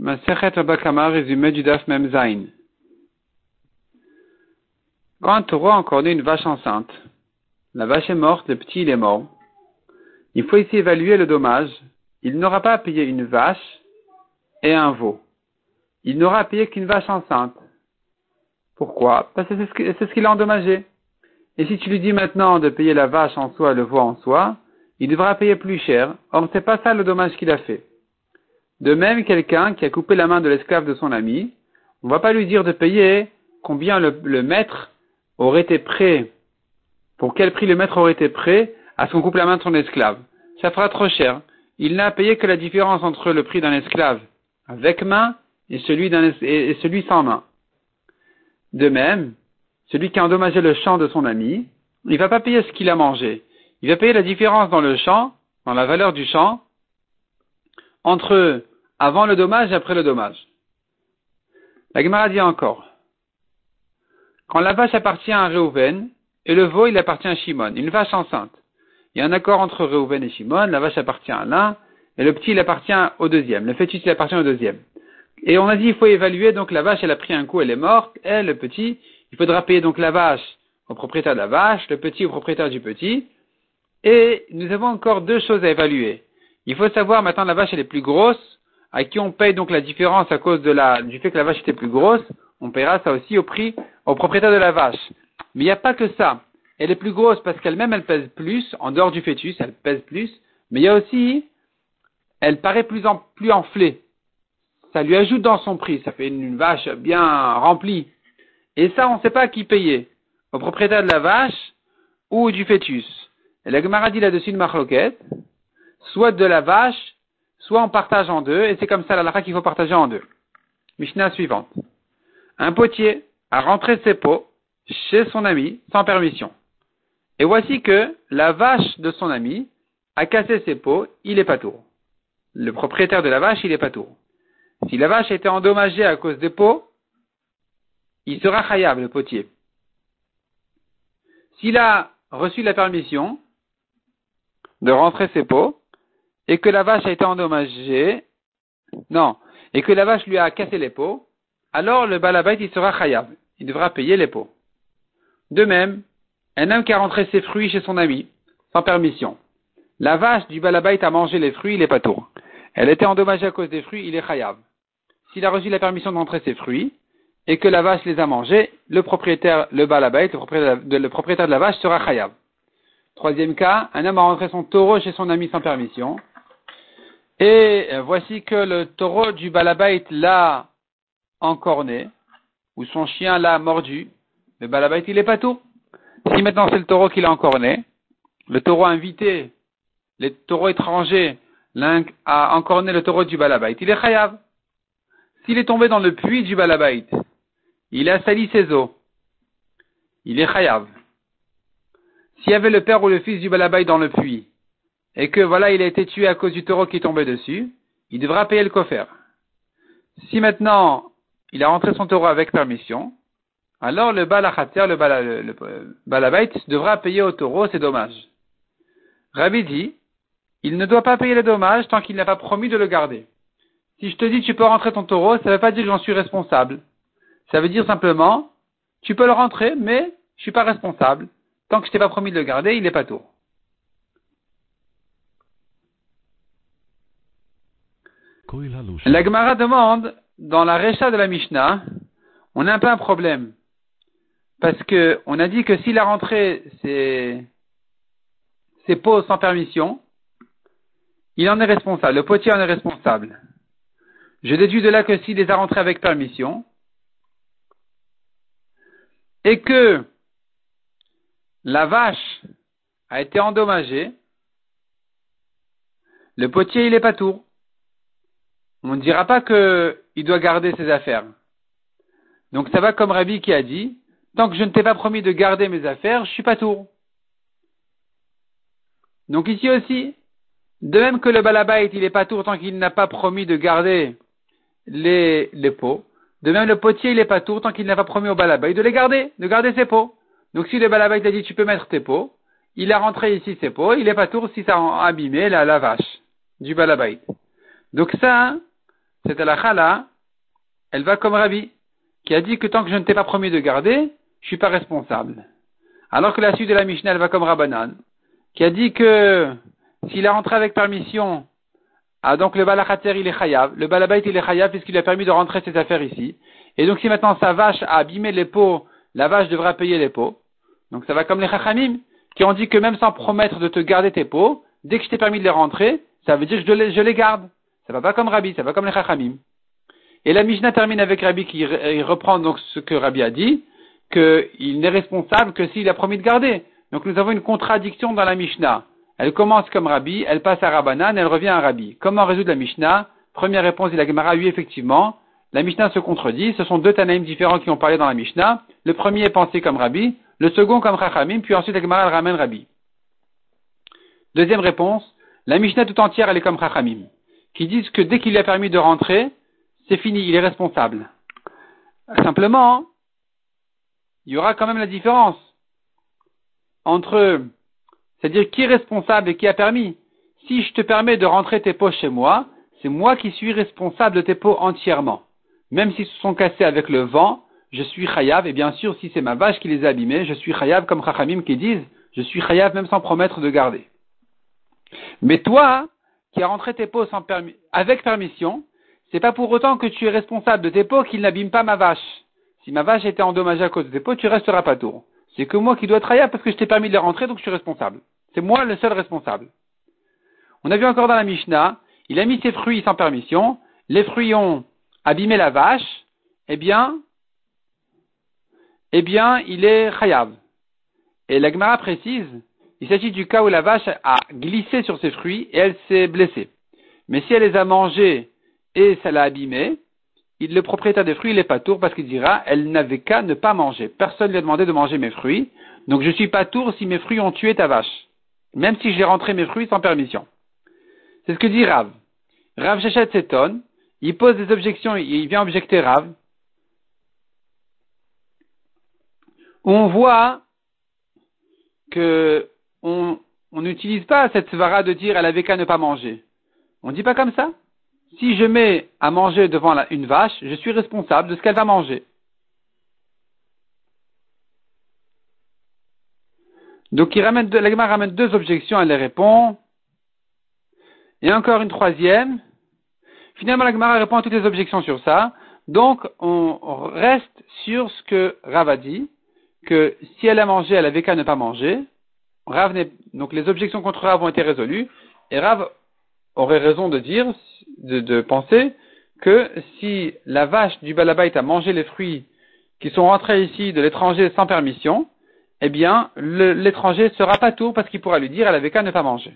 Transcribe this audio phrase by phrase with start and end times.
[0.00, 2.44] Masechet Abakama, résumé du Daf Memzain.
[5.20, 6.92] Quand un taureau a encore une vache enceinte,
[7.74, 9.26] la vache est morte, le petit il est mort,
[10.36, 11.70] il faut ici évaluer le dommage.
[12.22, 13.80] Il n'aura pas à payer une vache
[14.62, 15.20] et un veau.
[16.04, 17.56] Il n'aura à payer qu'une vache enceinte.
[18.76, 19.32] Pourquoi?
[19.34, 20.86] Parce que c'est ce qu'il a endommagé.
[21.56, 24.14] Et si tu lui dis maintenant de payer la vache en soi, le veau en
[24.18, 24.58] soi,
[25.00, 26.14] il devra payer plus cher.
[26.30, 27.87] Or, c'est pas ça le dommage qu'il a fait.
[28.80, 31.52] De même, quelqu'un qui a coupé la main de l'esclave de son ami,
[32.02, 33.28] on ne va pas lui dire de payer
[33.62, 34.90] combien le, maître
[35.36, 36.30] aurait été prêt,
[37.18, 39.62] pour quel prix le maître aurait été prêt à ce qu'on coupe la main de
[39.62, 40.18] son esclave.
[40.60, 41.40] Ça fera trop cher.
[41.78, 44.20] Il n'a payé que la différence entre le prix d'un esclave
[44.66, 45.34] avec main
[45.70, 46.10] et celui,
[47.08, 47.42] sans main.
[48.72, 49.34] De même,
[49.86, 51.66] celui qui a endommagé le champ de son ami,
[52.04, 53.42] il ne va pas payer ce qu'il a mangé.
[53.82, 55.34] Il va payer la différence dans le champ,
[55.66, 56.62] dans la valeur du champ,
[58.08, 58.62] entre
[58.98, 60.36] avant le dommage et après le dommage.
[61.94, 62.84] La Gemara dit encore,
[64.48, 66.08] quand la vache appartient à Reuven,
[66.46, 68.52] et le veau, il appartient à Shimon, une vache enceinte.
[69.14, 71.76] Il y a un accord entre Reuven et Shimon, la vache appartient à l'un,
[72.16, 73.66] et le petit, il appartient au deuxième.
[73.66, 74.78] Le fœtus, il appartient au deuxième.
[75.42, 77.60] Et on a dit, il faut évaluer, donc la vache, elle a pris un coup,
[77.60, 78.98] elle est morte, elle, le petit,
[79.30, 80.56] il faudra payer donc la vache
[80.88, 83.26] au propriétaire de la vache, le petit au propriétaire du petit,
[84.02, 86.22] et nous avons encore deux choses à évaluer.
[86.68, 88.60] Il faut savoir maintenant la vache elle est plus grosse,
[88.92, 91.72] à qui on paye donc la différence à cause du fait que la vache était
[91.72, 92.20] plus grosse,
[92.60, 95.00] on paiera ça aussi au prix, au propriétaire de la vache.
[95.54, 96.42] Mais il n'y a pas que ça.
[96.78, 100.02] Elle est plus grosse parce qu'elle-même elle pèse plus, en dehors du fœtus, elle pèse
[100.02, 100.30] plus,
[100.70, 101.46] mais il y a aussi,
[102.40, 104.02] elle paraît plus, en, plus enflée.
[104.92, 108.08] Ça lui ajoute dans son prix, ça fait une, vache bien remplie.
[108.76, 110.10] Et ça, on ne sait pas à qui payer.
[110.52, 111.72] Au propriétaire de la vache
[112.30, 113.06] ou du fœtus.
[113.64, 115.18] Et la Gemara dit là-dessus une marloquette,
[116.12, 117.16] soit de la vache,
[117.58, 120.08] soit on partage en deux, et c'est comme ça la lacha qu'il faut partager en
[120.08, 120.22] deux.
[120.98, 121.68] Mishnah suivante.
[122.58, 124.48] Un potier a rentré ses pots
[124.86, 126.52] chez son ami sans permission.
[127.38, 129.68] Et voici que la vache de son ami
[130.16, 131.84] a cassé ses pots, il est pas tour.
[132.54, 134.16] Le propriétaire de la vache, il est pas tour.
[134.88, 136.90] Si la vache été endommagée à cause des pots,
[138.26, 139.48] il sera khayab, le potier.
[141.58, 143.38] S'il a reçu la permission
[144.82, 145.80] de rentrer ses pots,
[146.48, 148.24] et que la vache a été endommagée,
[149.10, 149.36] non,
[149.74, 151.26] et que la vache lui a cassé les peaux,
[151.72, 153.28] alors le balabait il sera khayab.
[153.58, 154.48] Il devra payer les peaux.
[155.50, 156.02] De même,
[156.56, 158.28] un homme qui a rentré ses fruits chez son ami,
[158.72, 159.36] sans permission.
[160.00, 162.30] La vache du balabait a mangé les fruits, il est pas tour.
[162.74, 164.56] Elle était endommagée à cause des fruits, il est khayab.
[165.32, 166.94] S'il a reçu la permission de rentrer ses fruits,
[167.46, 171.50] et que la vache les a mangés, le propriétaire, le balabait, propriétaire, le propriétaire de
[171.50, 172.30] la vache sera khayab.
[173.16, 176.16] Troisième cas, un homme a rentré son taureau chez son ami sans permission.
[177.40, 180.68] Et voici que le taureau du balabait l'a
[181.40, 182.08] encorné,
[182.76, 184.08] ou son chien l'a mordu.
[184.60, 185.60] Le balabait, il est pas tout.
[186.34, 187.84] Si maintenant c'est le taureau qui l'a encorné,
[188.48, 189.52] le taureau invité
[190.18, 191.38] les taureaux étrangers
[192.24, 194.36] a encorné le taureau du balabait, il est chayav.
[195.44, 197.06] S'il est tombé dans le puits du balabait,
[197.92, 198.96] il a sali ses eaux,
[200.24, 200.88] il est chayav.
[202.42, 204.48] S'il y avait le père ou le fils du balabait dans le puits,
[205.18, 207.70] et que voilà, il a été tué à cause du taureau qui tombé dessus,
[208.10, 209.08] il devra payer le coffre.
[210.30, 211.10] Si maintenant
[211.52, 213.12] il a rentré son taureau avec permission,
[213.80, 214.96] alors le balachater, le,
[216.06, 218.28] balabait, devra payer au taureau ses dommages.
[219.34, 219.94] Rabbi dit,
[220.62, 223.26] il ne doit pas payer les dommages tant qu'il n'a pas promis de le garder.
[223.98, 225.90] Si je te dis tu peux rentrer ton taureau, ça ne veut pas dire que
[225.90, 226.80] j'en suis responsable.
[227.50, 228.50] Ça veut dire simplement,
[229.02, 231.26] tu peux le rentrer, mais je suis pas responsable.
[231.70, 233.24] Tant que je t'ai pas promis de le garder, il n'est pas tour.
[239.04, 241.84] La Gemara demande, dans la Recha de la Mishnah,
[242.54, 243.52] on a un peu un problème.
[244.60, 247.44] Parce que on a dit que s'il a rentré ses,
[248.86, 250.00] ses pots sans permission,
[251.36, 252.14] il en est responsable.
[252.14, 253.40] Le potier en est responsable.
[254.42, 256.64] Je déduis de là que s'il les a rentrés avec permission,
[259.44, 260.04] et que
[261.64, 262.42] la vache
[263.08, 264.12] a été endommagée,
[266.36, 267.44] le potier il est pas tour.
[268.82, 271.24] On ne dira pas qu'il doit garder ses affaires.
[272.52, 273.98] Donc ça va comme Rabbi qui a dit,
[274.36, 276.86] tant que je ne t'ai pas promis de garder mes affaires, je suis pas tour.
[279.28, 280.14] Donc ici aussi,
[280.80, 283.56] de même que le balabait, il est pas tour tant qu'il n'a pas promis de
[283.56, 284.16] garder
[284.86, 286.04] les, les pots,
[286.42, 288.74] de même le potier, il est pas tour tant qu'il n'a pas promis au balabait
[288.74, 290.14] de les garder, de garder ses pots.
[290.54, 292.32] Donc si le balabait a dit tu peux mettre tes pots,
[292.76, 295.78] il a rentré ici ses pots, il est pas tour si ça a abîmé la,
[295.78, 296.20] vache
[296.60, 297.18] du balabait.
[297.92, 298.56] Donc ça,
[299.28, 300.06] cette halakha-là,
[300.90, 301.70] elle va comme Rabbi,
[302.24, 304.10] qui a dit que tant que je ne t'ai pas promis de garder,
[304.40, 305.44] je suis pas responsable.
[306.10, 307.94] Alors que la suite de la Mishnah, elle va comme Rabbanan,
[308.54, 309.52] qui a dit que
[310.08, 311.46] s'il a rentré avec permission,
[312.22, 315.26] ah, donc le balachater il est chayav, le balabait il est chayav puisqu'il a permis
[315.26, 316.36] de rentrer ses affaires ici.
[316.78, 320.08] Et donc si maintenant sa vache a abîmé les pots, la vache devra payer les
[320.08, 320.38] pots.
[320.90, 321.98] Donc ça va comme les chachamim,
[322.34, 325.10] qui ont dit que même sans promettre de te garder tes pots, dès que je
[325.10, 327.48] t'ai permis de les rentrer, ça veut dire que je les garde.
[327.88, 329.38] Ça va pas comme Rabbi, ça va comme les chachamim.
[330.26, 331.64] Et la Mishnah termine avec Rabbi qui
[332.02, 333.64] reprend donc ce que Rabbi a dit,
[334.12, 336.64] qu'il n'est responsable que s'il a promis de garder.
[336.92, 338.84] Donc nous avons une contradiction dans la Mishnah.
[339.16, 341.96] Elle commence comme Rabbi, elle passe à Rabbanan, elle revient à Rabbi.
[341.98, 343.08] Comment résoudre la Mishnah?
[343.32, 345.16] Première réponse, il a Gemara, oui, effectivement.
[345.54, 346.54] La Mishnah se contredit.
[346.58, 348.64] Ce sont deux Tanaïm différents qui ont parlé dans la Mishnah.
[348.84, 352.36] Le premier est pensé comme Rabbi, le second comme Chachamim, puis ensuite la Gemara ramène
[352.36, 352.66] Rabbi.
[354.34, 355.02] Deuxième réponse,
[355.46, 357.06] la Mishnah tout entière, elle est comme Chachamim,
[357.54, 359.30] qui disent que dès qu'il a permis de rentrer,
[359.88, 361.10] c'est fini, il est responsable.
[362.22, 362.84] Simplement,
[364.26, 365.36] il y aura quand même la différence
[366.84, 367.40] entre,
[368.20, 369.96] c'est-à-dire qui est responsable et qui a permis.
[370.46, 372.46] Si je te permets de rentrer tes pots chez moi,
[372.80, 375.22] c'est moi qui suis responsable de tes pots entièrement.
[375.70, 379.10] Même s'ils se sont cassés avec le vent, je suis chayav, et bien sûr, si
[379.12, 382.22] c'est ma vache qui les a abîmés, je suis chayav comme Chachamim qui disent, je
[382.22, 383.86] suis chayav même sans promettre de garder.
[385.20, 385.88] Mais toi,
[386.32, 388.64] qui as rentré tes pots sans permis, avec permission,
[389.10, 391.76] c'est pas pour autant que tu es responsable de tes pots qu'ils n'abîment pas ma
[391.76, 391.98] vache.
[392.64, 395.04] Si ma vache était endommagée à cause de tes pots, tu resteras pas tour.
[395.36, 397.38] C'est que moi qui dois travailler parce que je t'ai permis de les rentrer, donc
[397.38, 398.00] je suis responsable.
[398.34, 399.48] C'est moi le seul responsable.
[400.64, 403.58] On a vu encore dans la Mishnah, il a mis ses fruits sans permission,
[403.88, 404.64] les fruits ont
[405.04, 406.06] abîmé la vache,
[406.48, 406.98] eh bien,
[408.92, 410.32] eh bien, il est chayav.
[411.28, 412.42] Et l'agmara précise,
[412.80, 416.06] il s'agit du cas où la vache a glissé sur ses fruits et elle s'est
[416.06, 416.48] blessée.
[417.08, 418.30] Mais si elle les a mangés
[418.74, 419.78] et ça l'a abîmé,
[420.40, 423.34] le propriétaire des fruits, il est pas tour parce qu'il dira, elle n'avait qu'à ne
[423.34, 423.88] pas manger.
[423.88, 425.50] Personne ne lui a demandé de manger mes fruits.
[425.88, 428.08] Donc je suis pas tour si mes fruits ont tué ta vache.
[428.54, 430.26] Même si j'ai rentré mes fruits sans permission.
[431.26, 431.90] C'est ce que dit Rav.
[432.56, 433.62] Rav Shechet s'étonne.
[434.00, 436.12] Il pose des objections, il vient objecter Rav.
[439.64, 440.42] On voit
[441.90, 442.48] que
[442.82, 443.18] on
[443.52, 446.24] n'utilise pas cette svara de dire elle avait qu'à ne pas manger.
[446.82, 447.50] On ne dit pas comme ça?
[448.18, 451.64] Si je mets à manger devant une vache, je suis responsable de ce qu'elle va
[451.64, 452.04] manger.
[456.90, 459.58] Donc il ramène deux, objections, elle les répond.
[461.20, 462.40] Et encore une troisième.
[463.34, 465.34] Finalement, la répond à toutes les objections sur ça.
[465.66, 466.56] Donc on
[466.94, 469.10] reste sur ce que Rav a dit,
[469.66, 471.80] que si elle a mangé, elle avait qu'à ne pas manger.
[472.52, 472.74] Rav
[473.14, 474.88] donc les objections contre Rav ont été résolues.
[475.30, 475.68] Et Rav
[476.36, 477.26] aurait raison de dire,
[477.78, 478.72] de, penser
[479.20, 482.24] que si la vache du balabait a mangé les fruits
[482.80, 485.08] qui sont rentrés ici de l'étranger sans permission,
[485.60, 488.92] eh bien, l'étranger sera pas tout parce qu'il pourra lui dire elle avait qu'à ne
[488.92, 489.32] pas manger.